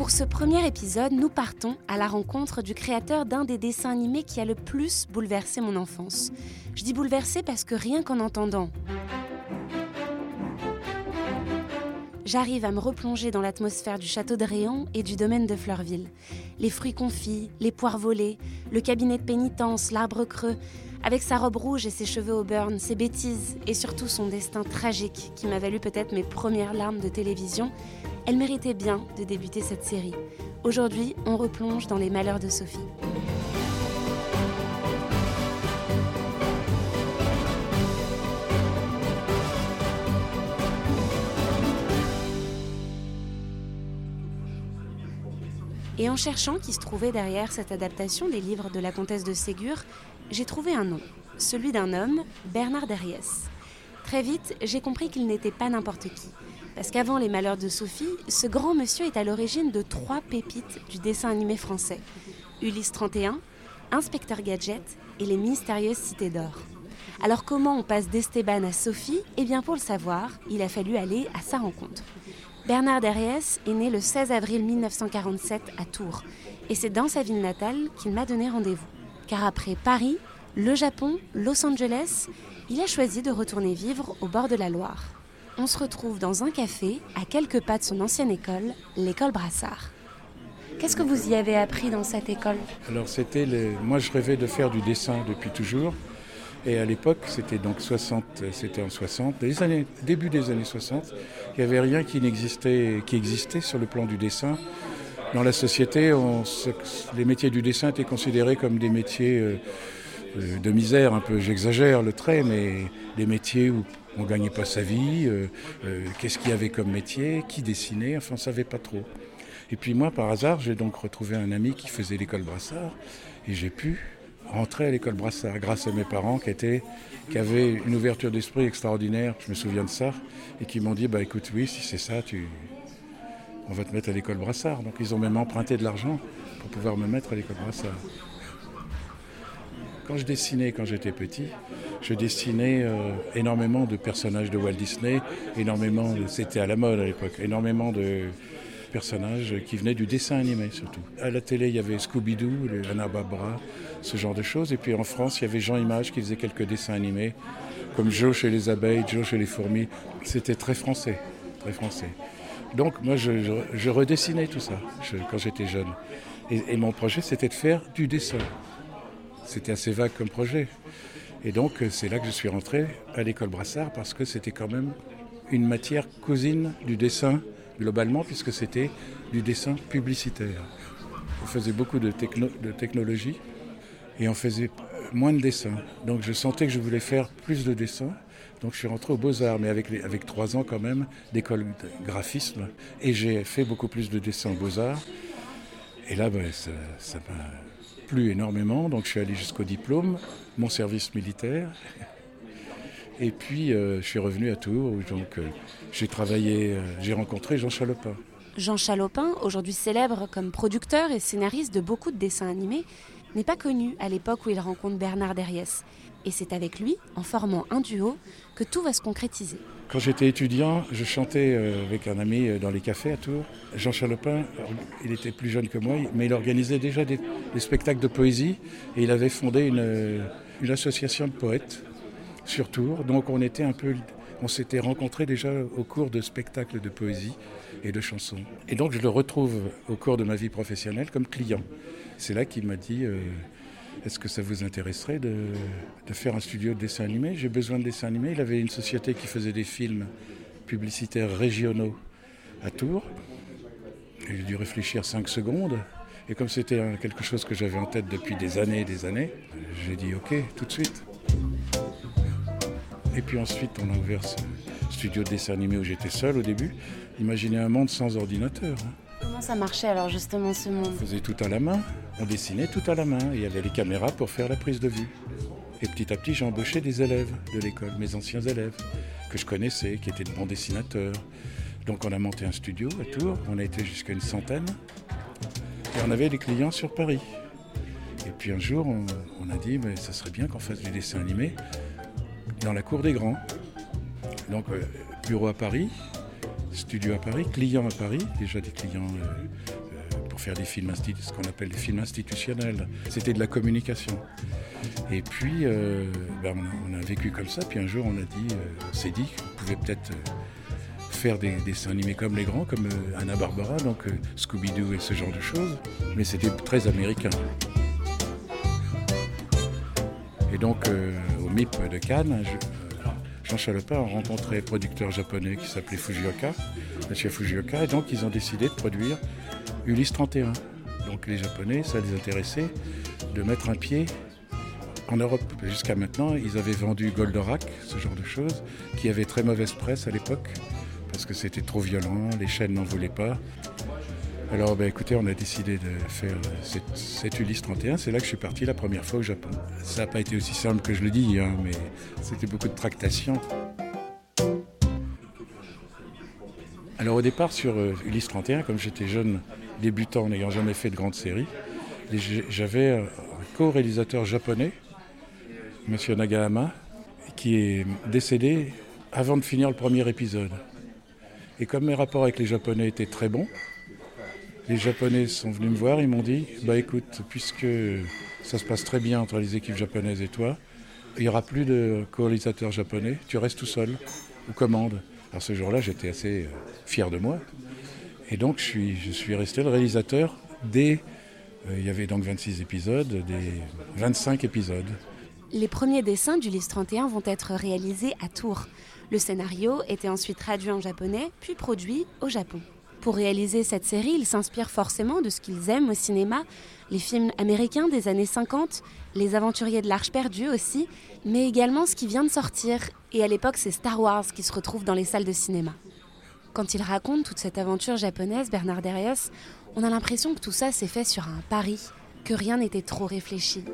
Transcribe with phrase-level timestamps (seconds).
[0.00, 4.22] Pour ce premier épisode, nous partons à la rencontre du créateur d'un des dessins animés
[4.22, 6.32] qui a le plus bouleversé mon enfance.
[6.74, 8.70] Je dis bouleversé parce que rien qu'en entendant
[12.24, 16.08] j'arrive à me replonger dans l'atmosphère du château de Réan et du domaine de Fleurville.
[16.60, 18.38] Les fruits confits, les poires volées,
[18.70, 20.56] le cabinet de pénitence, l'arbre creux,
[21.02, 24.62] avec sa robe rouge et ses cheveux au burn, ses bêtises et surtout son destin
[24.62, 27.72] tragique qui m'a valu peut-être mes premières larmes de télévision,
[28.26, 30.14] elle méritait bien de débuter cette série.
[30.64, 32.78] Aujourd'hui, on replonge dans les malheurs de Sophie.
[46.00, 49.34] Et en cherchant qui se trouvait derrière cette adaptation des livres de la comtesse de
[49.34, 49.84] Ségur,
[50.30, 51.00] j'ai trouvé un nom,
[51.36, 53.50] celui d'un homme, Bernard Derriès.
[54.04, 56.28] Très vite, j'ai compris qu'il n'était pas n'importe qui.
[56.74, 60.80] Parce qu'avant les malheurs de Sophie, ce grand monsieur est à l'origine de trois pépites
[60.88, 62.00] du dessin animé français.
[62.62, 63.38] Ulysse 31,
[63.92, 64.82] Inspecteur Gadget
[65.18, 66.52] et les mystérieuses cités d'or.
[67.22, 69.20] Alors comment on passe d'Esteban à Sophie?
[69.36, 72.02] Eh bien pour le savoir, il a fallu aller à sa rencontre.
[72.66, 76.22] Bernard Derriès est né le 16 avril 1947 à Tours.
[76.68, 78.86] Et c'est dans sa ville natale qu'il m'a donné rendez-vous.
[79.26, 80.18] Car après Paris,
[80.56, 82.28] le Japon, Los Angeles,
[82.68, 85.04] il a choisi de retourner vivre au bord de la Loire.
[85.62, 89.90] On se retrouve dans un café, à quelques pas de son ancienne école, l'école Brassard.
[90.78, 92.56] Qu'est-ce que vous y avez appris dans cette école?
[92.88, 93.46] Alors c'était
[93.84, 95.92] moi je rêvais de faire du dessin depuis toujours.
[96.64, 101.12] Et à l'époque, c'était donc 60, c'était en 60, les années, début des années 60,
[101.12, 104.56] il n'y avait rien qui, n'existait, qui existait sur le plan du dessin.
[105.34, 106.10] Dans la société,
[107.18, 109.56] les métiers du dessin étaient considérés comme des métiers euh,
[110.38, 113.84] euh, de misère, un peu, j'exagère le trait, mais des métiers où
[114.16, 115.46] on ne gagnait pas sa vie, euh,
[116.20, 119.04] qu'est-ce qu'il y avait comme métier, qui dessinait, enfin on ne savait pas trop.
[119.72, 122.92] Et puis moi, par hasard, j'ai donc retrouvé un ami qui faisait l'école Brassard,
[123.46, 124.00] et j'ai pu
[124.46, 126.82] rentrer à l'école Brassard grâce à mes parents qui, étaient,
[127.30, 130.12] qui avaient une ouverture d'esprit extraordinaire, je me souviens de ça,
[130.60, 132.48] et qui m'ont dit bah écoute oui si c'est ça tu
[133.70, 134.82] on va te mettre à l'école Brassard.
[134.82, 136.18] Donc ils ont même emprunté de l'argent
[136.58, 137.96] pour pouvoir me mettre à l'école Brassard.
[140.06, 141.46] Quand je dessinais quand j'étais petit,
[142.02, 145.20] je dessinais euh, énormément de personnages de Walt Disney,
[145.56, 148.24] énormément, c'était à la mode à l'époque, énormément de
[148.90, 151.00] personnages qui venaient du dessin animé surtout.
[151.20, 153.60] À la télé, il y avait Scooby-Doo, Anna Barbara,
[154.02, 154.72] ce genre de choses.
[154.72, 157.34] Et puis en France, il y avait Jean Image qui faisait quelques dessins animés,
[157.96, 159.88] comme Joe chez les abeilles, Joe chez les fourmis.
[160.24, 161.18] C'était très français,
[161.60, 162.08] très français.
[162.74, 164.78] Donc moi, je, redessinais tout ça
[165.30, 165.88] quand j'étais jeune.
[166.50, 168.38] Et, mon projet, c'était de faire du dessin.
[169.44, 170.66] C'était assez vague comme projet.
[171.44, 174.70] Et donc, c'est là que je suis rentré à l'école Brassard parce que c'était quand
[174.70, 174.92] même
[175.50, 177.40] une matière cousine du dessin
[177.78, 178.90] globalement, puisque c'était
[179.32, 180.62] du dessin publicitaire.
[181.42, 183.40] On faisait beaucoup de, technologie
[184.18, 184.70] et on faisait
[185.12, 185.76] moins de dessins.
[186.06, 188.12] Donc je sentais que je voulais faire plus de dessins.
[188.60, 191.64] Donc je suis rentré aux Beaux-Arts, mais avec, avec trois ans quand même d'école
[192.04, 192.68] graphisme.
[193.00, 195.00] Et j'ai fait beaucoup plus de dessins aux Beaux-Arts.
[196.10, 197.44] Et là, ben, ça m'a
[198.10, 198.88] plu énormément.
[198.88, 200.18] Donc je suis allé jusqu'au diplôme,
[200.58, 201.70] mon service militaire.
[203.20, 205.42] Et puis, euh, je suis revenu à Tours, où euh,
[205.92, 208.14] j'ai travaillé, euh, j'ai rencontré Jean Chalopin.
[208.56, 212.84] Jean Chalopin, aujourd'hui célèbre comme producteur et scénariste de beaucoup de dessins animés,
[213.34, 215.84] n'est pas connu à l'époque où il rencontre Bernard Derriès.
[216.24, 218.16] Et c'est avec lui, en formant un duo,
[218.54, 219.56] que tout va se concrétiser.
[219.88, 221.56] Quand j'étais étudiant, je chantais
[221.86, 223.44] avec un ami dans les cafés à Tours.
[223.74, 224.44] Jean Chalopin,
[225.04, 227.18] il était plus jeune que moi, mais il organisait déjà des,
[227.58, 228.56] spectacles de poésie
[228.96, 230.22] et il avait fondé une,
[230.60, 231.82] une association de poètes
[232.44, 233.04] sur Tours.
[233.04, 233.96] Donc on était un peu,
[234.42, 237.34] on s'était rencontrés déjà au cours de spectacles de poésie
[237.82, 238.44] et de chansons.
[238.68, 241.62] Et donc je le retrouve au cours de ma vie professionnelle comme client.
[242.20, 243.18] C'est là qu'il m'a dit euh,
[244.04, 245.46] Est-ce que ça vous intéresserait de,
[246.12, 247.34] faire un studio de dessin animé?
[247.34, 248.32] J'ai besoin de dessin animé.
[248.32, 250.06] Il avait une société qui faisait des films
[250.66, 251.96] publicitaires régionaux
[252.62, 253.06] à Tours.
[254.28, 255.78] J'ai dû réfléchir cinq secondes.
[256.28, 259.32] Et comme c'était quelque chose que j'avais en tête depuis des années et des années,
[259.86, 261.02] j'ai dit OK tout de suite.
[263.16, 264.36] Et puis ensuite, on a ouvert ce
[264.90, 266.74] studio de dessin animé où j'étais seul au début.
[267.18, 268.76] Imaginez un monde sans ordinateur.
[268.78, 269.10] hein.
[269.20, 270.88] Comment ça marchait alors justement ce monde?
[270.94, 271.80] On faisait tout à la main,
[272.20, 273.18] on dessinait tout à la main.
[273.32, 275.08] Il y avait les caméras pour faire la prise de vue.
[275.82, 278.76] Et petit à petit, j'ai embauché des élèves de l'école, mes anciens élèves,
[279.30, 281.14] que je connaissais, qui étaient de bons dessinateurs.
[281.86, 284.66] Donc on a monté un studio à Tours, on a été jusqu'à une centaine.
[285.96, 287.20] Et on avait des clients sur Paris.
[288.26, 291.20] Et puis un jour, on, a dit, mais ça serait bien qu'on fasse du dessin
[291.20, 291.54] animé
[292.60, 293.36] dans la cour des grands.
[294.50, 294.82] Donc euh,
[295.26, 295.88] bureau à Paris,
[296.72, 299.72] studio à Paris, clients à Paris, déjà des clients euh,
[300.40, 302.88] faire des films, ce qu'on appelle des films institutionnels.
[303.08, 304.18] C'était de la communication.
[305.12, 306.04] Et puis, euh,
[306.42, 306.56] ben,
[306.88, 307.60] on, a, vécu comme ça.
[307.68, 310.30] Puis un jour, on a dit, euh, on s'est dit qu'on pouvait peut-être euh,
[311.10, 314.04] faire des dessins animés comme les grands, comme euh, Anna Barbara, donc
[314.36, 315.76] Scooby-Doo et ce genre de choses.
[316.16, 317.30] Mais c'était très américain.
[320.52, 320.88] Et donc,
[321.44, 322.66] au MIP de Cannes, je-
[323.44, 326.52] Jean Chalopin a rencontré un producteur japonais qui s'appelait Fujioka,
[327.08, 329.16] monsieur Fujioka, et donc ils ont décidé de produire
[329.90, 330.52] Ulysse 31.
[331.06, 332.68] Donc les Japonais, ça les intéressait
[333.34, 334.06] de mettre un pied
[335.08, 335.42] en Europe.
[335.64, 338.62] Jusqu'à maintenant, ils avaient vendu Goldorak, ce genre de choses,
[338.98, 340.48] qui avait très mauvaise presse à l'époque,
[341.12, 343.36] parce que c'était trop violent, les chaînes n'en voulaient pas.
[344.52, 347.96] Alors, ben, écoutez, on a décidé de faire cette, cette Ulysse 31.
[347.96, 349.50] C'est là que je suis parti la première fois au Japon.
[349.82, 351.72] Ça n'a pas été aussi simple que je le dis, hein, mais
[352.22, 353.40] c'était beaucoup de tractations.
[356.98, 359.40] Alors, au départ, sur euh, Ulysse 31, comme j'étais jeune
[359.80, 361.46] débutant, n'ayant jamais fait de grande série,
[362.48, 363.06] j'avais un
[363.56, 364.72] co-réalisateur japonais,
[365.88, 366.72] Monsieur Nagahama,
[367.36, 368.72] qui est décédé
[369.12, 370.50] avant de finir le premier épisode.
[371.58, 373.46] Et comme mes rapports avec les Japonais étaient très bons,
[374.68, 377.66] les Japonais sont venus me voir, ils m'ont dit Bah écoute, puisque
[378.42, 380.56] ça se passe très bien entre les équipes japonaises et toi,
[381.16, 383.96] il n'y aura plus de co-réalisateur japonais, tu restes tout seul,
[384.48, 385.02] ou commande.
[385.32, 386.48] Alors ce jour-là, j'étais assez euh,
[386.86, 387.38] fier de moi.
[388.30, 391.00] Et donc je suis, resté le réalisateur des.
[391.68, 393.60] euh, il y avait donc 26 épisodes, des
[393.96, 394.86] 25 épisodes.
[395.52, 398.66] Les premiers dessins d'Ulysse 31 vont être réalisés à Tours.
[399.10, 402.60] Le scénario était ensuite traduit en japonais, puis produit au Japon.
[403.00, 406.44] Pour réaliser cette série, ils s'inspirent forcément de ce qu'ils aiment au cinéma,
[406.90, 408.82] les films américains des années 50,
[409.16, 410.86] les aventuriers de l'Arche perdue aussi,
[411.24, 412.78] mais également ce qui vient de sortir.
[413.12, 415.72] Et à l'époque, c'est Star Wars qui se retrouve dans les salles de cinéma.
[416.52, 419.30] Quand il raconte toute cette aventure japonaise, Bernard Derrios,
[419.76, 421.78] on a l'impression que tout ça s'est fait sur un pari,
[422.24, 423.64] que rien n'était trop réfléchi.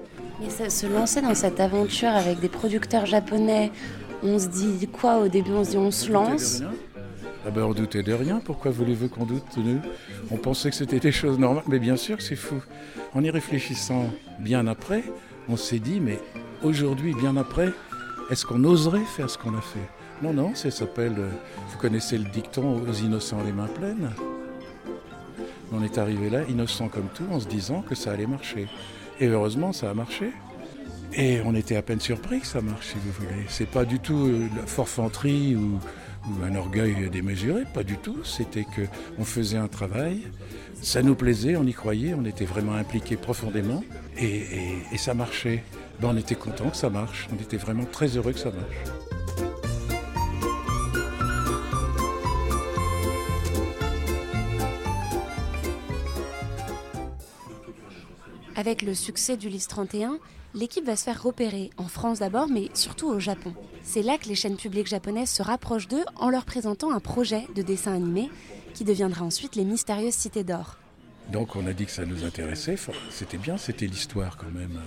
[0.40, 3.72] Mais ça- se lancer dans cette aventure avec des producteurs japonais,
[4.22, 5.52] on se dit quoi au début?
[5.52, 6.62] On se dit on se lance?
[7.46, 9.80] Ah ben on doutait de rien, pourquoi voulez-vous qu'on doute de nous?
[10.30, 12.56] On pensait que c'était des choses normales, mais bien sûr que c'est fou.
[13.14, 15.04] En y réfléchissant bien après,
[15.48, 16.18] on s'est dit, mais
[16.62, 17.72] aujourd'hui, bien après,
[18.30, 19.78] est-ce qu'on oserait faire ce qu'on a fait?
[20.22, 21.28] Non, non, ça s'appelle, euh,
[21.68, 24.10] vous connaissez le dicton aux innocents les mains pleines
[25.72, 28.66] On est arrivé là, innocent comme tout, en se disant que ça allait marcher.
[29.20, 30.30] Et heureusement, ça a marché.
[31.12, 33.44] Et on était à peine surpris que ça marche, si vous voulez.
[33.48, 35.78] C'est pas du tout euh, la forfanterie ou,
[36.42, 38.24] un orgueil démesuré, pas du tout.
[38.24, 38.82] C'était que
[39.18, 40.22] on faisait un travail,
[40.82, 43.84] ça nous plaisait, on y croyait, on était vraiment impliqués profondément,
[44.18, 45.62] et ça marchait.
[46.00, 49.15] Ben, on était content que ça marche, on était vraiment très heureux que ça marche.
[58.56, 60.18] Avec le succès d'Ulysse 31,
[60.54, 63.52] l'équipe va se faire repérer, en France d'abord, mais surtout au Japon.
[63.82, 67.46] C'est là que les chaînes publiques japonaises se rapprochent d'eux en leur présentant un projet
[67.54, 68.30] de dessin animé
[68.74, 70.78] qui deviendra ensuite les mystérieuses cités d'or.
[71.30, 72.76] Donc on a dit que ça nous intéressait,
[73.10, 74.80] c'était bien, c'était l'histoire quand même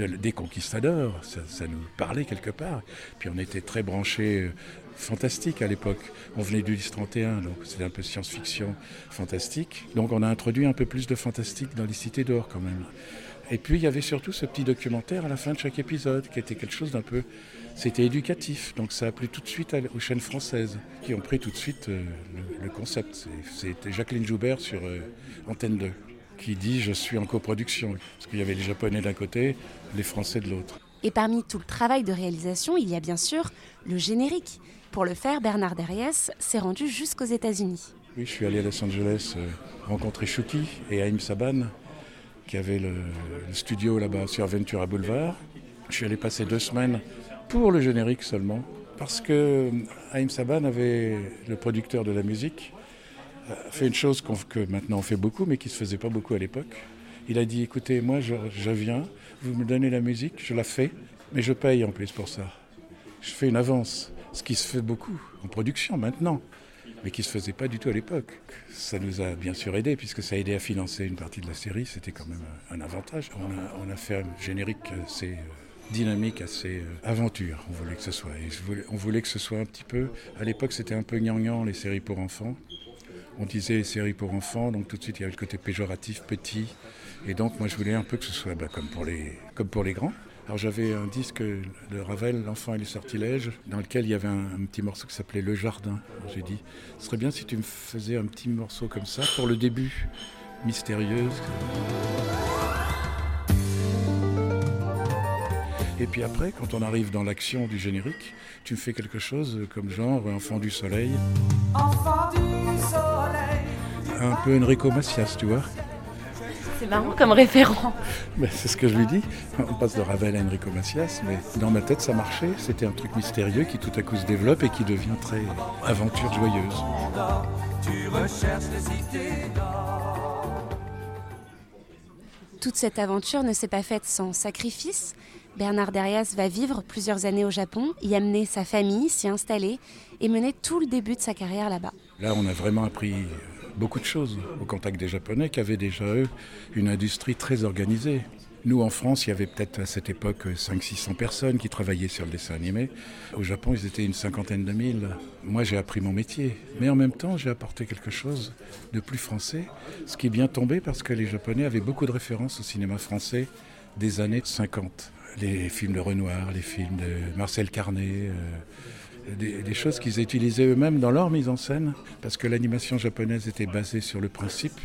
[0.00, 2.82] euh, de- des conquistadors, ça, ça nous parlait quelque part.
[3.18, 4.52] Puis on était très branchés euh,
[4.98, 6.00] fantastique à l'époque.
[6.36, 8.74] On venait du 31, donc c'était un peu science-fiction
[9.10, 9.86] fantastique.
[9.94, 12.84] Donc on a introduit un peu plus de fantastique dans les cités d'or quand même.
[13.50, 16.28] Et puis il y avait surtout ce petit documentaire à la fin de chaque épisode
[16.28, 17.22] qui était quelque chose d'un peu...
[17.76, 21.38] C'était éducatif, donc ça a plu tout de suite aux chaînes françaises qui ont pris
[21.38, 22.02] tout de suite euh,
[22.60, 23.28] le, concept.
[23.54, 24.98] C'était Jacqueline Joubert sur euh,
[25.46, 25.92] Antenne 2
[26.38, 27.92] qui dit je suis en coproduction.
[28.16, 29.56] Parce qu'il y avait les Japonais d'un côté,
[29.96, 30.80] les Français de l'autre.
[31.02, 33.50] Et parmi tout le travail de réalisation, il y a bien sûr
[33.86, 34.60] le générique.
[34.90, 37.92] Pour le faire, Bernard Derriès s'est rendu jusqu'aux États-Unis.
[38.16, 39.46] Oui, je suis allé à Los Angeles euh,
[39.86, 41.66] rencontrer Shuki et Haïm Saban,
[42.46, 42.94] qui avaient le,
[43.52, 45.36] studio là-bas sur Ventura Boulevard.
[45.90, 47.00] Je suis allé passer deux semaines
[47.48, 48.62] pour le générique seulement,
[48.96, 49.70] parce que euh,
[50.12, 52.72] Haïm Saban avait, le producteur de la musique,
[53.50, 56.08] euh, fait une chose que maintenant on fait beaucoup, mais qui ne se faisait pas
[56.08, 56.74] beaucoup à l'époque.
[57.28, 59.02] Il a dit, écoutez, moi je, je viens,
[59.42, 60.90] vous me donnez la musique, je la fais,
[61.34, 62.50] mais je paye en plus pour ça.
[63.20, 66.40] je fais une avance, ce qui se fait beaucoup en production maintenant,
[67.04, 68.40] mais qui ne se faisait pas du tout à l'époque.
[68.70, 71.46] Ça nous a bien sûr aidé, puisque ça a aidé à financer une partie de
[71.46, 73.30] la série, c'était quand même un avantage.
[73.36, 78.12] On a, fait un générique assez euh, dynamique, assez euh, aventure, on voulait que ce
[78.12, 78.32] soit.
[78.90, 80.08] on voulait que ce soit un petit peu,
[80.38, 82.56] à l'époque c'était un peu gnangnan les séries pour enfants.
[83.40, 86.22] On disait séries pour enfants, donc tout de suite il y avait le côté péjoratif,
[86.22, 86.74] petit.
[87.26, 89.68] Et donc moi je voulais un peu que ce soit bah, comme, pour les, comme
[89.68, 90.12] pour les grands.
[90.48, 94.28] Alors j'avais un disque de Ravel, L'enfant et les sortilèges, dans lequel il y avait
[94.28, 96.00] un, petit morceau qui s'appelait Le Jardin.
[96.34, 96.56] J'ai dit,
[96.98, 100.08] ce serait bien si tu me faisais un petit morceau comme ça pour le début,
[100.64, 101.34] mystérieuse.
[106.00, 109.66] Et puis après, quand on arrive dans l'action du générique, tu me fais quelque chose
[109.74, 111.10] comme genre Enfant du soleil.
[111.74, 114.18] Enfant du soleil.
[114.18, 115.62] Un peu Enrico Macias, tu vois.
[116.78, 117.92] C'est marrant comme référent.
[118.50, 119.22] c'est ce que je lui dis.
[119.58, 122.50] On passe de Ravel à Enrico Macias, mais dans ma tête, ça marchait.
[122.56, 125.42] C'était un truc mystérieux qui tout à coup se développe et qui devient très
[125.84, 126.84] aventure joyeuse.
[132.60, 135.14] Toute cette aventure ne s'est pas faite sans sacrifice.
[135.56, 139.80] Bernard Darias va vivre plusieurs années au Japon, y amener sa famille, s'y installer
[140.20, 141.92] et mener tout le début de sa carrière là-bas.
[142.20, 143.14] Là, on a vraiment appris
[143.78, 146.28] beaucoup de choses au contact des Japonais qui avaient déjà, eux,
[146.74, 148.22] une industrie très organisée.
[148.64, 152.24] Nous, en France, il y avait peut-être à cette époque 500-600 personnes qui travaillaient sur
[152.24, 152.90] le dessin animé.
[153.34, 155.08] Au Japon, ils étaient une cinquantaine de mille.
[155.44, 156.56] Moi, j'ai appris mon métier.
[156.80, 158.52] Mais en même temps, j'ai apporté quelque chose
[158.92, 159.64] de plus français,
[160.06, 162.98] ce qui est bien tombé parce que les Japonais avaient beaucoup de références au cinéma
[162.98, 163.46] français
[163.96, 165.12] des années 50.
[165.40, 168.28] Les films de Renoir, les films de Marcel Carnet.
[168.28, 168.32] Euh,
[169.36, 171.92] des, choses qu'ils utilisaient eux-mêmes dans leur mise en scène,
[172.22, 174.78] parce que l'animation japonaise était basée sur le principe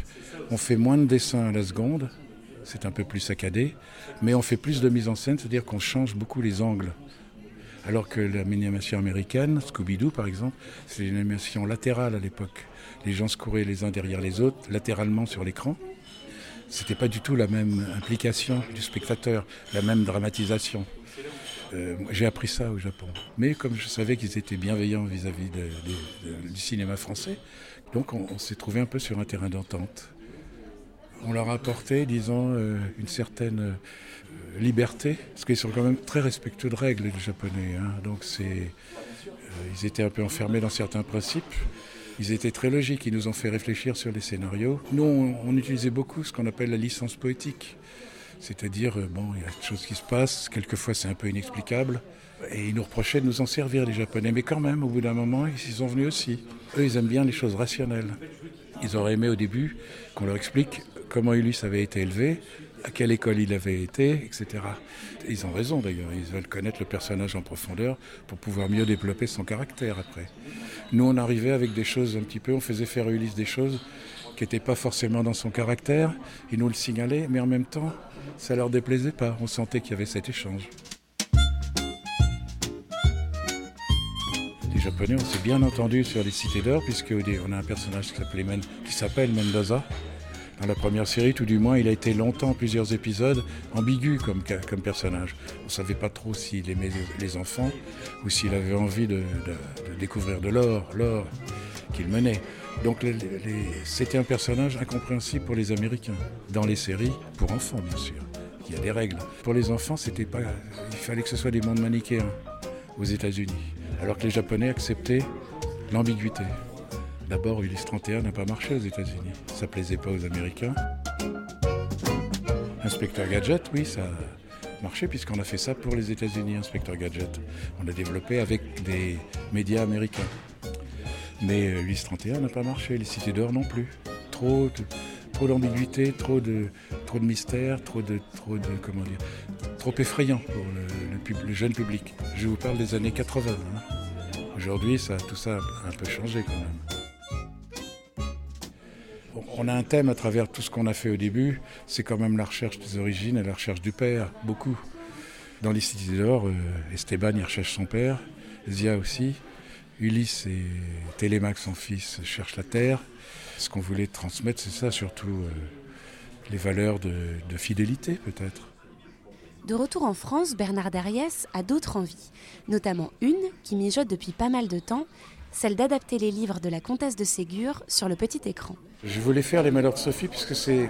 [0.52, 2.10] on fait moins de dessins à la seconde,
[2.64, 3.76] c'est un peu plus saccadé,
[4.22, 6.94] mais on fait plus de mise en scène, c'est-à-dire qu'on change beaucoup les angles.
[7.86, 10.56] Alors que l'animation américaine, Scooby-Doo par exemple,
[10.88, 12.66] c'est une animation latérale à l'époque.
[13.06, 15.76] Les gens se couraient les uns derrière les autres, latéralement sur l'écran.
[16.70, 20.86] C'était pas du tout la même implication du spectateur, la même dramatisation.
[21.74, 23.08] Euh, j'ai appris ça au Japon.
[23.38, 27.38] Mais comme je savais qu'ils étaient bienveillants vis-à-vis du cinéma français,
[27.94, 30.10] donc on, s'est trouvé un peu sur un terrain d'entente.
[31.26, 35.98] On leur a apporté, disons, euh, une certaine euh, liberté, parce qu'ils sont quand même
[35.98, 37.76] très respectueux de règles, les Japonais.
[37.80, 38.02] Hein.
[38.04, 38.72] donc c'est,
[39.74, 41.44] ils étaient un peu enfermés dans certains principes.
[42.20, 44.80] Ils étaient très logiques, ils nous ont fait réfléchir sur les scénarios.
[44.92, 47.78] Nous, on utilisait beaucoup ce qu'on appelle la licence poétique.
[48.44, 51.30] C'est-à-dire, euh, bon, il y a des choses qui se passent, quelquefois c'est un peu
[51.30, 52.02] inexplicable,
[52.52, 54.34] et ils nous reprochaient de nous en servir, les Japonais.
[54.34, 56.44] Mais quand même, au bout d'un moment, ils sont venus aussi.
[56.78, 58.14] Eux, ils aiment bien les choses rationnelles.
[58.82, 59.78] Ils auraient aimé au début
[60.14, 62.42] qu'on leur explique comment Ulysse avait été élevé,
[62.84, 64.46] à quelle école il avait été, etc.
[65.30, 67.98] Ils ont raison d'ailleurs, ils veulent connaître le personnage en profondeur
[68.28, 70.28] pour pouvoir mieux développer son caractère après.
[70.92, 73.80] Nous, on arrivait avec des choses un petit peu, on faisait faire Ulysse des choses
[74.36, 76.14] qui n'étaient pas forcément dans son caractère,
[76.52, 77.94] ils nous le signalaient, mais en même temps,
[78.38, 79.38] ça leur déplaisait pas.
[79.42, 80.70] On sentait qu'il y avait cet échange.
[84.74, 88.14] Les Japonais, on s'est bien entendu sur les cités d'or, puisque on a un personnage
[88.14, 89.84] qui s'appelle Mendoza.
[90.62, 94.42] Dans la première série, tout du moins, il a été longtemps, plusieurs épisodes, ambigu comme,
[94.82, 95.36] personnage.
[95.62, 97.72] On ne savait pas trop s'il aimait les enfants
[98.24, 101.26] ou s'il avait envie de, de découvrir de l'or, l'or
[101.94, 102.42] qu'il menait.
[102.84, 103.06] Donc
[103.86, 106.16] c'était un personnage incompréhensible pour les Américains,
[106.50, 108.16] dans les séries, pour enfants bien sûr.
[108.68, 109.18] Il y a des règles.
[109.44, 110.40] Pour les enfants, c'était pas,
[110.92, 112.26] il fallait que ce soit des mondes manichéens
[112.98, 115.24] aux États-Unis, alors que les Japonais acceptaient
[115.92, 116.44] l'ambiguïté.
[117.30, 119.32] D'abord, Ulysse 31 n'a pas marché aux États-Unis.
[119.54, 120.76] Ça plaisait pas aux Américains.
[122.84, 127.40] Inspecteur Gadget, oui, ça a marché puisqu'on a fait ça pour les États-Unis, Inspecteur Gadget.
[127.82, 129.18] On l'a développé avec des
[129.52, 130.28] médias américains.
[131.44, 133.88] Mais euh, l'UIS 31 n'a pas marché, les cités d'or non plus.
[134.32, 134.70] Trop,
[135.34, 136.68] trop d'ambiguïté, trop de,
[137.06, 139.18] trop de mystère, trop de, trop de, comment dire,
[139.78, 140.64] trop effrayant pour
[141.46, 142.14] le, jeune public.
[142.36, 143.52] Je vous parle des années 80.
[143.52, 144.40] Hein.
[144.58, 146.94] Aujourd'hui, ça, tout ça a un peu changé quand même.
[149.58, 152.18] on a un thème à travers tout ce qu'on a fait au début, c'est quand
[152.18, 154.78] même la recherche des origines et la recherche du père, beaucoup.
[155.62, 156.54] Dans les cités d'or, euh,
[156.94, 158.20] Esteban y recherche son père,
[158.68, 159.36] Zia aussi.
[160.00, 160.66] Ulysse et
[161.18, 163.00] Télémaque, son fils, cherchent la terre.
[163.58, 165.50] Ce qu'on voulait transmettre, c'est ça surtout, euh,
[166.52, 168.62] les valeurs de, fidélité peut-être.
[169.68, 172.32] De retour en France, Bernard Dariès a d'autres envies,
[172.68, 175.06] notamment une qui mijote depuis pas mal de temps,
[175.52, 178.76] celle d'adapter les livres de la comtesse de Ségur sur le petit écran.
[179.04, 180.90] Je voulais faire Les Malheurs de Sophie puisque c'est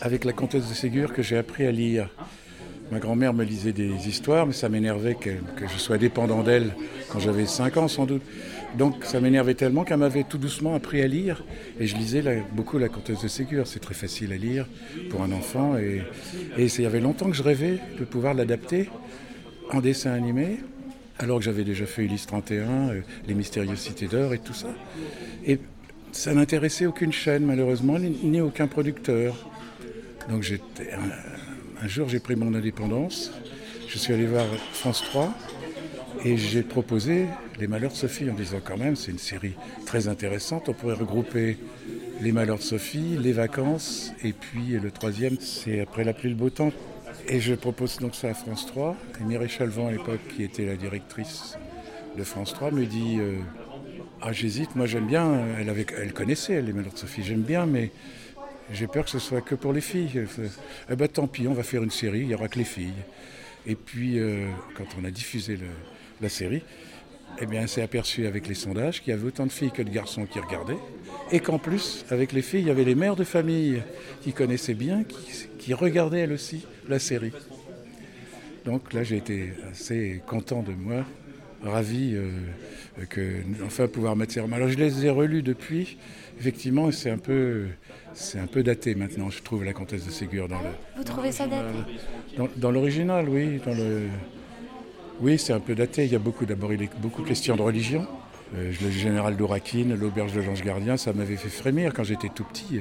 [0.00, 2.10] avec la comtesse de Ségur que j'ai appris à lire
[2.90, 5.30] Ma grand-mère me lisait des histoires, mais ça m'énervait que,
[5.60, 6.74] je sois dépendant d'elle
[7.08, 8.22] quand j'avais 5 ans sans doute.
[8.76, 11.44] Donc ça m'énervait tellement qu'elle m'avait tout doucement appris à lire.
[11.78, 13.66] Et je lisais beaucoup La Comtesse de Ségur.
[13.66, 14.66] C'est très facile à lire
[15.10, 15.76] pour un enfant.
[15.76, 16.02] Et,
[16.58, 18.88] il y avait longtemps que je rêvais de pouvoir l'adapter
[19.72, 20.58] en dessin animé,
[21.18, 24.74] alors que j'avais déjà fait Ulysse 31, euh, Les Mystérieuses Cités d'Or et tout ça.
[25.46, 25.60] Et
[26.10, 29.48] ça n'intéressait aucune chaîne, malheureusement, ni, aucun producteur.
[30.28, 30.90] Donc j'étais,
[31.82, 33.32] un, jour, j'ai pris mon indépendance.
[33.88, 35.32] Je suis allé voir France 3
[36.24, 37.26] et j'ai proposé
[37.58, 39.54] Les Malheurs de Sophie en disant quand même, c'est une série
[39.86, 40.68] très intéressante.
[40.68, 41.58] On pourrait regrouper
[42.20, 46.36] Les Malheurs de Sophie, Les Vacances et puis le troisième, c'est Après la pluie, le
[46.36, 46.72] beau temps.
[47.28, 48.96] Et je propose donc ça à France 3.
[49.20, 51.58] Et Mireille Chalvant, à l'époque, qui était la directrice
[52.16, 53.36] de France 3, me dit euh,
[54.22, 55.44] Ah, j'hésite, moi j'aime bien.
[55.68, 57.90] Avait, elle connaissait les Malheurs de Sophie, j'aime bien, mais
[58.72, 60.26] j'ai peur que ce soit que pour les filles.
[60.90, 62.92] Eh ben tant pis, on va faire une série, il n'y aura que les filles.
[63.66, 65.58] Et puis, euh, quand on a diffusé
[66.20, 66.62] la série,
[67.38, 69.90] eh bien, s'est aperçu avec les sondages qu'il y avait autant de filles que de
[69.90, 70.78] garçons qui regardaient,
[71.30, 73.82] et qu'en plus, avec les filles, il y avait les mères de famille
[74.22, 75.04] qui connaissaient bien,
[75.58, 77.32] qui, regardaient elles aussi la série.
[78.64, 81.04] Donc là, j'ai été assez content de moi,
[81.62, 82.30] ravi euh,
[83.08, 85.98] que enfin pouvoir mettre ces Alors je les ai relus depuis.
[86.38, 87.66] Effectivement, c'est un peu,
[88.14, 89.30] c'est un peu daté maintenant.
[89.30, 90.70] Je trouve la Comtesse de Ségur dans le.
[90.96, 91.76] Vous trouvez ça daté?
[92.56, 94.08] Dans, l'original, oui, dans le.
[95.20, 96.06] Oui, c'est un peu daté.
[96.06, 98.06] Il y a beaucoup, d'abord, il y a beaucoup de questions de religion.
[98.56, 102.44] Euh, le général d'Orakine, l'auberge de l'Ange Gardien, ça m'avait fait frémir quand j'étais tout
[102.44, 102.80] petit.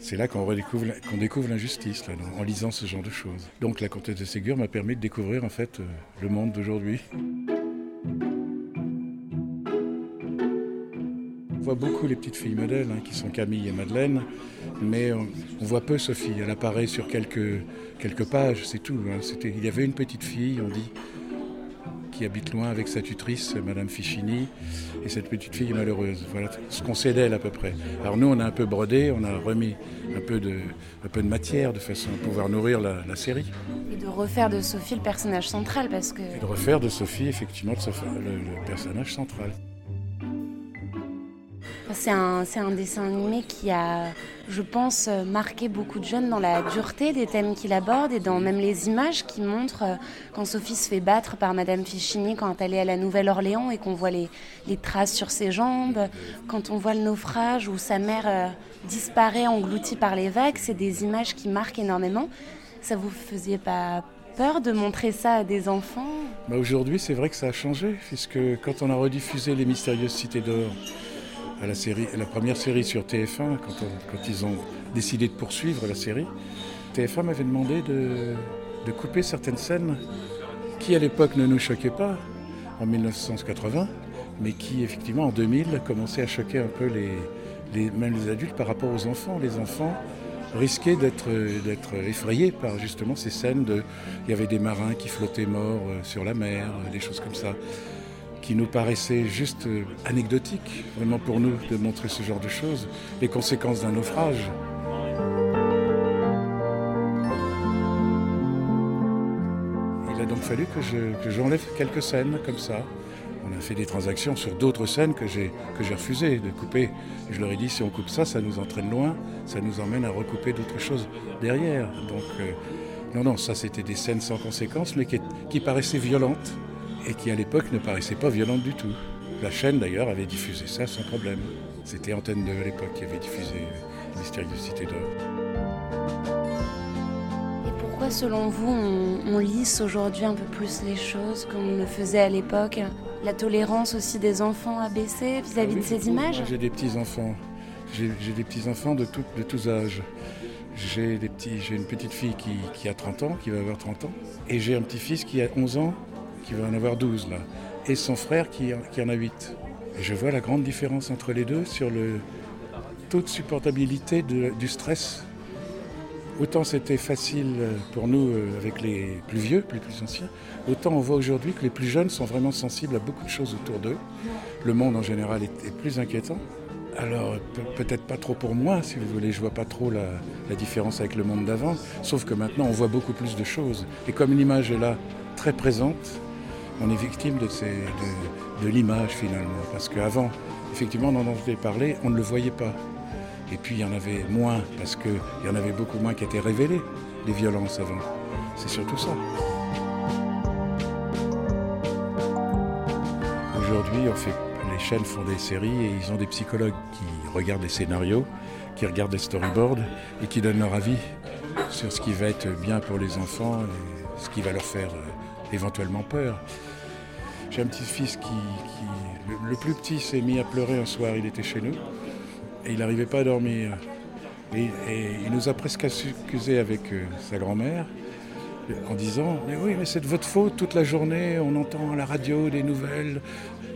[0.00, 2.02] C'est là qu'on redécouvre, qu'on découvre l'injustice,
[2.38, 3.50] en lisant ce genre de choses.
[3.60, 5.84] Donc la comtesse de Ségur m'a permis de découvrir en fait euh,
[6.22, 7.00] le monde d'aujourd'hui.
[11.60, 14.22] On voit beaucoup les petites filles modèles, hein, qui sont Camille et Madeleine,
[14.80, 15.26] mais on,
[15.60, 16.32] voit peu Sophie.
[16.42, 17.60] Elle apparaît sur quelques,
[17.98, 18.98] quelques pages, c'est tout.
[19.10, 19.20] Hein.
[19.44, 20.90] il y avait une petite fille, on dit,
[22.12, 24.48] qui habite loin avec sa tutrice, Madame Fichini,
[25.04, 26.24] et cette petite fille est malheureuse.
[26.32, 27.74] Voilà ce qu'on sait d'elle à peu près.
[28.00, 29.76] Alors nous, on a un peu brodé, on a remis
[30.16, 30.60] un peu de,
[31.04, 33.52] un peu de matière de façon à pouvoir nourrir la, série.
[33.92, 36.22] Et de refaire de Sophie le personnage central, parce que...
[36.22, 39.50] Et de refaire de Sophie, effectivement, le personnage central.
[41.92, 44.06] C'est un, dessin animé qui a,
[44.48, 48.38] je pense, marqué beaucoup de jeunes dans la dureté des thèmes qu'il aborde et dans
[48.38, 49.94] même les images qui montrent euh,
[50.32, 53.78] quand Sophie se fait battre par Madame Fichini quand elle est à la Nouvelle-Orléans et
[53.78, 54.28] qu'on voit les,
[54.66, 56.08] les, traces sur ses jambes,
[56.46, 58.48] quand on voit le naufrage où sa mère euh,
[58.84, 62.28] disparaît engloutie par les vagues, c'est des images qui marquent énormément.
[62.82, 64.04] Ça vous faisait pas
[64.36, 66.06] peur de montrer ça à des enfants?
[66.48, 70.12] Bah Aujourd'hui, c'est vrai que ça a changé, puisque quand on a rediffusé Les Mystérieuses
[70.12, 70.70] Cités d'Or,
[71.62, 74.56] à la, série, la première série sur TF1, quand, ils ont
[74.94, 76.26] décidé de poursuivre la série,
[76.94, 78.34] TF1 m'avait demandé de,
[78.86, 79.96] de, couper certaines scènes
[80.78, 82.16] qui à l'époque ne nous choquaient pas,
[82.80, 83.88] en 1980,
[84.40, 87.10] mais qui effectivement en 2000 commençaient à choquer un peu les,
[87.74, 89.38] les, même les adultes par rapport aux enfants.
[89.40, 89.94] Les enfants
[90.54, 91.28] risquaient d'être,
[91.64, 93.82] d'être effrayés par justement ces scènes de...
[94.26, 97.20] Il y avait des marins qui flottaient morts euh, sur la mer, euh, des choses
[97.20, 97.54] comme ça
[98.42, 102.88] qui nous paraissait juste euh, anecdotique, vraiment pour nous, de montrer ce genre de choses,
[103.20, 104.50] les conséquences d'un naufrage.
[110.14, 112.84] Il a donc fallu que, j'enlève quelques scènes comme ça.
[113.46, 116.90] On a fait des transactions sur d'autres scènes que j'ai, que refusé de couper.
[117.30, 120.04] je leur ai dit, si on coupe ça, ça nous entraîne loin, ça nous emmène
[120.04, 121.08] à recouper d'autres choses
[121.40, 121.90] derrière.
[122.08, 122.52] Donc, euh,
[123.14, 126.52] non, non, ça c'était des scènes sans conséquences, mais qui paraissaient violentes
[127.06, 128.92] et qui à l'époque ne paraissait pas violente du tout.
[129.42, 131.40] La chaîne d'ailleurs avait diffusé ça sans problème.
[131.84, 133.66] C'était Antenne 2 à l'époque qui avait diffusé
[134.18, 134.94] Mystérieuse Cité d'Or.
[137.66, 138.70] Et pourquoi selon vous
[139.26, 142.80] on, lisse aujourd'hui un peu plus les choses comme on le faisait à l'époque?
[143.24, 146.42] La tolérance aussi des enfants a baissé vis-à-vis de ces images?
[146.48, 147.34] J'ai des petits-enfants.
[147.94, 150.02] J'ai des petits-enfants de, de tous âges.
[150.76, 151.18] J'ai
[151.70, 154.12] une petite fille qui, qui, a 30 ans, qui va avoir 30 ans,
[154.48, 155.94] et j'ai un petit-fils qui a 11 ans
[156.44, 157.38] qui va en avoir 12 là,
[157.86, 159.56] et son frère qui, en a 8.
[159.98, 162.20] Et je vois la grande différence entre les deux sur le
[163.08, 165.24] taux de supportabilité du stress.
[166.40, 167.54] Autant c'était facile
[167.92, 170.28] pour nous euh, avec les plus vieux, les plus anciens,
[170.70, 173.54] autant on voit aujourd'hui que les plus jeunes sont vraiment sensibles à beaucoup de choses
[173.54, 173.98] autour d'eux.
[174.64, 176.38] Le monde en général est, plus inquiétant.
[176.96, 177.36] Alors
[177.76, 180.06] peut-être pas trop pour moi, si vous voulez, je vois pas trop la,
[180.48, 183.86] la différence avec le monde d'avant, sauf que maintenant on voit beaucoup plus de choses.
[184.08, 184.96] Et comme l'image est là,
[185.36, 186.20] très présente,
[186.80, 189.62] on est victime de, l'image finalement.
[189.72, 190.30] Parce qu'avant,
[190.72, 192.72] effectivement, on en entendait parler, on ne le voyait pas.
[193.52, 196.24] Et puis il y en avait moins, parce qu'il y en avait beaucoup moins qui
[196.24, 196.80] étaient révélées,
[197.26, 197.98] les violences avant.
[198.56, 199.08] C'est surtout ça.
[203.58, 204.02] Aujourd'hui,
[204.72, 208.24] les chaînes font des séries et ils ont des psychologues qui regardent les scénarios,
[208.76, 209.78] qui regardent les storyboards
[210.22, 210.96] et qui donnent leur avis
[211.70, 214.90] sur ce qui va être bien pour les enfants et ce qui va leur faire
[214.90, 216.38] euh, éventuellement peur.
[217.50, 218.30] J'ai un petit-fils qui,
[219.48, 221.74] le, plus petit s'est mis à pleurer un soir, il était chez nous,
[222.64, 223.76] et il n'arrivait pas à dormir.
[224.54, 224.68] Et,
[225.24, 227.86] il nous a presque accusé avec euh, sa grand-mère
[228.88, 231.96] en disant Mais oui, mais c'est de votre faute toute la journée, on entend à
[231.96, 233.20] la radio des nouvelles.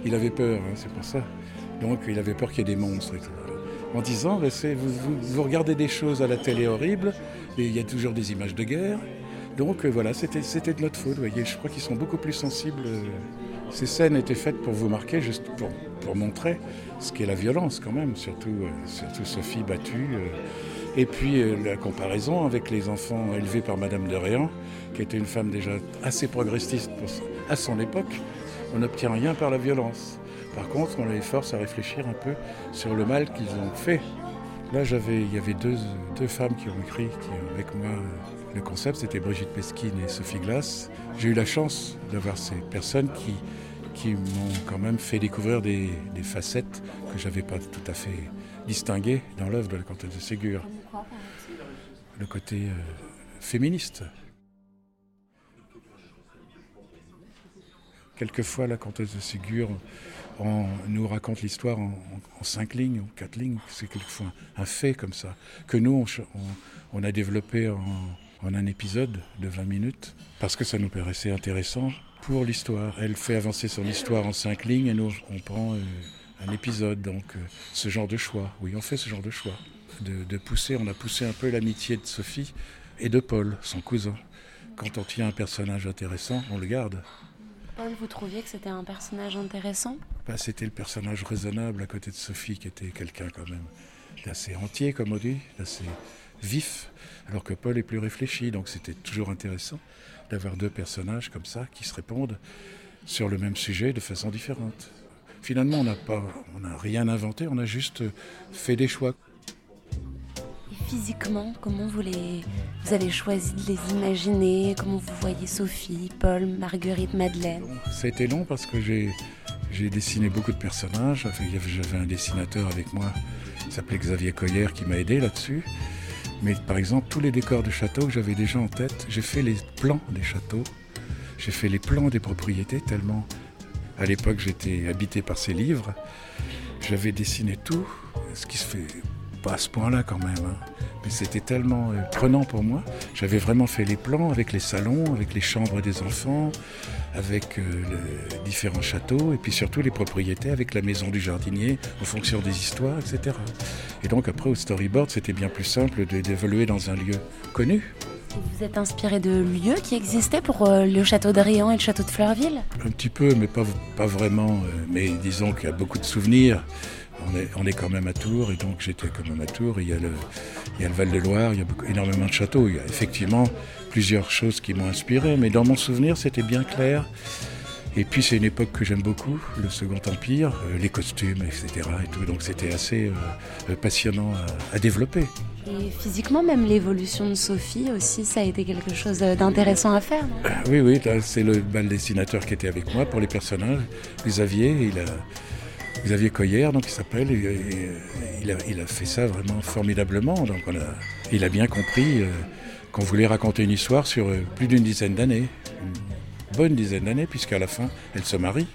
[0.05, 1.23] Il avait peur, hein, c'est pour ça.
[1.81, 3.15] Donc il avait peur qu'il y ait des monstres.
[3.95, 7.13] En disant vous, vous, regardez des choses à la télé horribles,
[7.59, 8.99] et il y a toujours des images de guerre.
[9.57, 11.15] Donc euh, voilà, c'était de notre faute.
[11.15, 12.83] Vous voyez, je crois qu'ils sont beaucoup plus sensibles.
[12.85, 13.03] Euh,
[13.71, 15.69] ces scènes étaient faites pour vous marquer, juste pour,
[16.01, 16.59] pour montrer
[17.01, 20.19] ce qu'est la violence quand même, surtout, euh, surtout Sophie battue.
[20.97, 24.49] et puis la comparaison avec les enfants élevés par Madame de Réan,
[24.95, 25.73] qui était une femme déjà
[26.03, 26.91] assez progressiste
[27.51, 28.21] à son époque.
[28.75, 30.19] On n'obtient rien par la violence.
[30.55, 32.35] Par contre, on les force à réfléchir un peu
[32.73, 34.01] sur le mal qu'ils ont fait.
[34.75, 35.77] Là, j'avais, il y avait deux,
[36.19, 37.91] deux femmes qui ont écrit qui, avec moi
[38.57, 40.91] le concept, c'était Brigitte Pesquine et Sophie Glass.
[41.17, 43.35] J'ai eu la chance d'avoir ces personnes qui,
[43.95, 45.91] qui m'ont quand même fait découvrir des,
[46.25, 46.83] facettes
[47.13, 48.19] que je n'avais pas tout à fait
[48.67, 50.67] distinguées dans l'œuvre de la comtesse de Ségur.
[52.19, 52.73] Le côté euh,
[53.39, 54.03] féministe.
[58.17, 59.69] Quelquefois, la comtesse de Ségur
[60.39, 61.93] on nous raconte l'histoire en,
[62.43, 63.59] cinq lignes ou quatre lignes.
[63.69, 65.35] C'est quelquefois un fait comme ça,
[65.67, 66.05] que nous,
[66.93, 67.79] on, a développé en,
[68.43, 71.91] un épisode de 20 minutes, parce que ça nous paraissait intéressant
[72.23, 72.95] pour l'histoire.
[73.01, 75.81] Elle fait avancer son histoire en cinq lignes et nous, on prend euh,
[76.47, 77.01] un épisode.
[77.01, 77.41] Donc, euh,
[77.73, 79.55] ce genre de choix, oui, on fait ce genre de choix.
[80.01, 82.53] De, pousser, on a poussé un peu l'amitié de Sophie
[82.99, 84.17] et de Paul, son cousin.
[84.77, 87.03] Quand on tient un personnage intéressant, on le garde.
[87.77, 89.97] Paul, vous trouviez que c'était un personnage intéressant?
[90.29, 93.65] Bah, C'était le personnage raisonnable à côté de Sophie, qui était quelqu'un quand même
[94.25, 95.85] d'assez entier, comme on dit, d'assez
[96.43, 96.91] vif,
[97.29, 98.51] alors que Paul est plus réfléchi.
[98.53, 99.81] Donc c'était toujours intéressant
[100.31, 102.39] d'avoir deux personnages comme ça qui se répondent
[103.07, 104.91] sur le même sujet de façon différente.
[105.43, 106.23] Finalement, on n'a pas,
[106.55, 108.05] on n'a rien inventé, on a juste
[108.53, 109.15] fait des choix
[110.95, 112.45] physiquement, comment vous, les,
[112.85, 114.77] vous avez choisi de les imaginer?
[114.79, 117.65] Comment vous voyez Sophie, Paul, Marguerite, Madeleine?
[117.91, 119.11] Ça a été long parce que j'ai,
[119.73, 121.27] j'ai dessiné beaucoup de personnages.
[121.67, 123.07] J'avais un dessinateur avec moi
[123.59, 125.65] qui s'appelait Xavier Coyer qui m'a aidé là-dessus.
[126.43, 129.43] Mais par exemple, tous les décors de château que j'avais déjà en tête, j'ai fait
[129.43, 130.65] les plans des châteaux,
[131.39, 133.27] j'ai fait les plans des propriétés tellement
[133.99, 135.93] à l'époque j'étais habité par ces livres.
[136.89, 137.87] J'avais dessiné tout,
[138.35, 138.87] ce qui se fait
[139.45, 140.47] pas à ce point-là quand même.
[140.47, 140.57] Hein.
[141.05, 142.83] Mais c'était tellement euh, prenant pour moi.
[143.15, 146.51] J'avais vraiment fait les plans avec les salons, avec les chambres des enfants,
[147.15, 147.63] avec euh,
[148.33, 152.41] les différents châteaux, et puis surtout les propriétés, avec la maison du jardinier, en fonction
[152.41, 153.37] des histoires, etc.
[154.03, 157.17] Et donc après au storyboard, c'était bien plus simple d'évoluer dans un lieu
[157.53, 157.95] connu.
[158.57, 161.81] Vous êtes inspiré de lieux qui existaient pour euh, le château de Riant et le
[161.81, 162.63] château de Fleurville?
[162.85, 163.63] Un petit peu, mais pas,
[163.97, 164.59] pas vraiment.
[164.91, 166.65] mais disons qu'il y a beaucoup de souvenirs
[167.57, 169.81] on est, quand même à Tours, et donc j'étais quand même à Tours.
[169.81, 170.11] Il y a le,
[170.81, 172.69] le Val-de-Loire, il y a énormément de châteaux.
[172.69, 173.45] Il y a effectivement
[173.91, 177.07] plusieurs choses qui m'ont inspiré, mais dans mon souvenir, c'était bien clair.
[177.97, 181.89] Et puis c'est une époque que j'aime beaucoup, le Second Empire, euh, les costumes, etc.
[182.03, 182.25] Et tout.
[182.25, 183.13] Donc c'était assez euh,
[183.71, 184.33] euh, passionnant
[184.73, 185.25] à, développer.
[185.69, 190.25] Et physiquement, même l'évolution de Sophie aussi, ça a été quelque chose d'intéressant à faire.
[190.69, 193.81] oui, oui, c'est le bal dessinateur qui était avec moi pour les personnages.
[194.27, 195.05] Xavier, il a,
[196.05, 200.35] Xavier Coyer, donc il s'appelle, il, a, fait ça vraiment formidablement.
[200.35, 200.63] Donc
[201.33, 202.29] il a bien compris euh,
[202.93, 205.49] qu'on voulait raconter une histoire sur euh, plus d'une dizaine d'années,
[205.83, 208.67] une bonne dizaine d'années, puisqu'à la fin, elle se marie.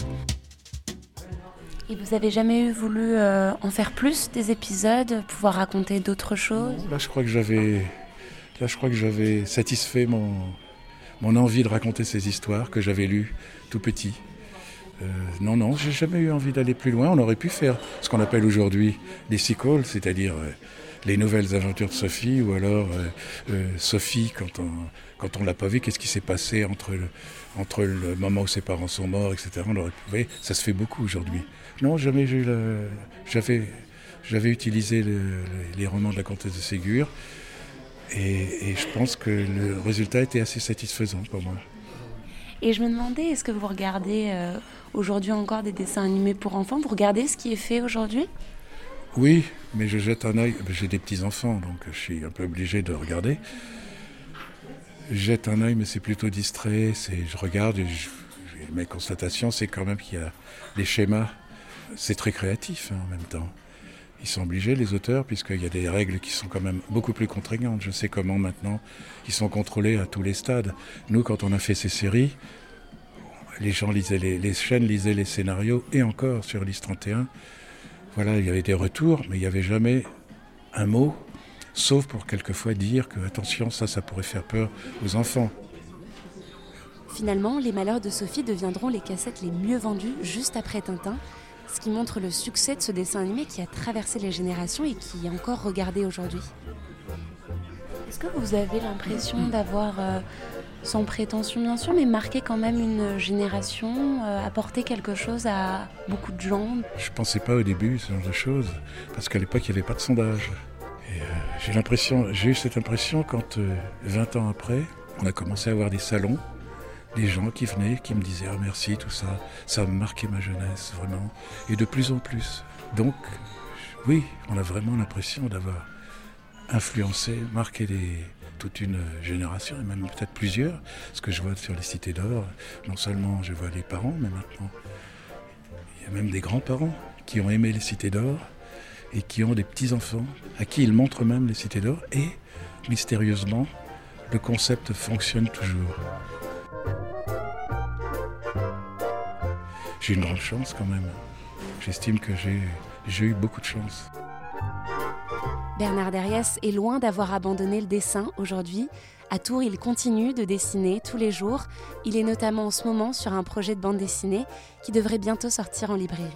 [1.87, 6.87] Et vous avez jamais voulu euh, en faire plus des épisodes, pouvoir raconter d'autres choses?
[6.89, 7.85] Là, je crois que j'avais,
[8.59, 10.31] là, je crois que j'avais satisfait mon,
[11.21, 13.35] mon envie de raconter ces histoires que j'avais lues
[13.69, 14.13] tout petit.
[15.01, 15.05] Euh,
[15.39, 17.09] non, non, j'ai jamais eu envie d'aller plus loin.
[17.09, 18.97] On aurait pu faire ce qu'on appelle aujourd'hui
[19.29, 20.49] des sequels, c'est-à-dire euh,
[21.05, 22.89] les nouvelles aventures de Sophie, ou alors
[23.49, 24.69] euh, Sophie, quand on
[25.17, 27.09] quand on l'a pas vu, qu'est-ce qui s'est passé entre le,
[27.57, 29.65] entre le moment où ses parents sont morts, etc.
[29.67, 31.41] On aurait pu, ça se fait beaucoup aujourd'hui.
[31.81, 32.45] Non, jamais j'ai
[33.29, 33.63] j'avais
[34.23, 35.03] j'avais utilisé
[35.77, 37.09] les romans de la comtesse de Ségur,
[38.15, 41.55] et je pense que le résultat était assez satisfaisant pour moi.
[42.61, 44.33] Et je me demandais, est-ce que vous regardez
[44.93, 46.79] aujourd'hui encore des dessins animés pour enfants?
[46.79, 48.27] Vous regardez ce qui est fait aujourd'hui?
[49.17, 49.43] Oui,
[49.73, 50.55] mais je jette un œil.
[50.69, 53.37] J'ai des petits-enfants, donc je suis un peu obligé de regarder.
[55.09, 56.93] Je jette un œil, mais c'est plutôt distrait.
[56.93, 57.85] Je regarde et
[58.73, 60.31] mes constatations, c'est quand même qu'il y a
[60.75, 61.29] des schémas.
[61.95, 63.49] C'est très créatif hein, en même temps.
[64.21, 67.13] Ils sont obligés, les auteurs, puisqu'il y a des règles qui sont quand même beaucoup
[67.13, 67.81] plus contraignantes.
[67.81, 68.79] Je sais comment maintenant
[69.27, 70.73] ils sont contrôlés à tous les stades.
[71.09, 72.35] Nous, quand on a fait ces séries,
[73.59, 77.27] les gens lisaient les, chaînes lisaient les scénarios et encore sur l'IS 31.
[78.15, 80.03] Voilà, il y avait des retours, mais il n'y avait jamais
[80.73, 81.15] un mot,
[81.73, 84.69] sauf pour quelquefois dire que attention, ça, ça pourrait faire peur
[85.05, 85.49] aux enfants.
[87.13, 91.17] Finalement, les malheurs de Sophie deviendront les cassettes les mieux vendues juste après Tintin,
[91.73, 94.95] ce qui montre le succès de ce dessin animé qui a traversé les générations et
[94.95, 96.41] qui est encore regardé aujourd'hui.
[98.07, 100.19] Est-ce que vous avez l'impression d'avoir, euh,
[100.81, 105.87] sans prétention bien sûr, mais marqué quand même une génération, euh, apporté quelque chose à
[106.07, 106.77] beaucoup de gens?
[106.97, 108.69] Je pensais pas au début ce genre de choses,
[109.13, 110.49] parce qu'à l'époque il n'y avait pas de sondage.
[111.07, 111.25] Et, euh,
[111.59, 113.59] j'ai l'impression, j'ai eu cette impression quand
[114.03, 114.81] 20 ans après,
[115.21, 116.37] on a commencé à avoir des salons
[117.15, 120.39] des gens qui venaient, qui me disaient ah, merci, tout ça, ça a marqué ma
[120.39, 121.31] jeunesse, vraiment,
[121.69, 122.63] et de plus en plus.
[122.95, 123.15] Donc,
[124.07, 125.85] oui, on a vraiment l'impression d'avoir
[126.69, 127.87] influencé, marqué
[128.59, 130.79] toute une génération, et même peut-être plusieurs.
[131.13, 132.45] Ce que je vois sur les cités d'or,
[132.87, 134.69] non seulement je vois les parents, mais maintenant,
[135.97, 136.93] il y a même des grands-parents
[137.25, 138.37] qui ont aimé les cités d'or
[139.13, 140.25] et qui ont des petits-enfants
[140.59, 142.29] à qui ils montrent même les cités d'or, et
[142.89, 143.67] mystérieusement,
[144.31, 145.95] le concept fonctionne toujours.
[149.99, 151.07] J'ai une grande chance quand même.
[151.81, 152.31] J'estime que
[153.07, 154.09] j'ai eu beaucoup de chance.
[155.77, 158.89] Bernard Derriès est loin d'avoir abandonné le dessin aujourd'hui.
[159.29, 161.65] À Tours, il continue de dessiner tous les jours.
[162.03, 164.45] Il est notamment en ce moment sur un projet de bande dessinée
[164.83, 166.35] qui devrait bientôt sortir en librairie.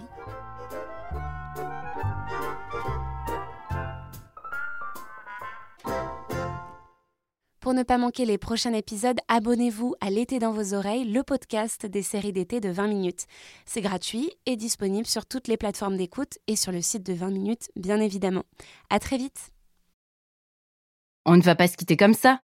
[7.64, 11.86] Pour ne pas manquer les prochains épisodes, abonnez-vous à L'été dans vos oreilles, le podcast
[11.86, 13.24] des séries d'été de 20 minutes.
[13.64, 17.30] C'est gratuit et disponible sur toutes les plateformes d'écoute et sur le site de 20
[17.30, 18.42] minutes, bien évidemment.
[18.90, 19.50] À très vite.
[21.24, 22.38] On ne va pas se quitter comme ça.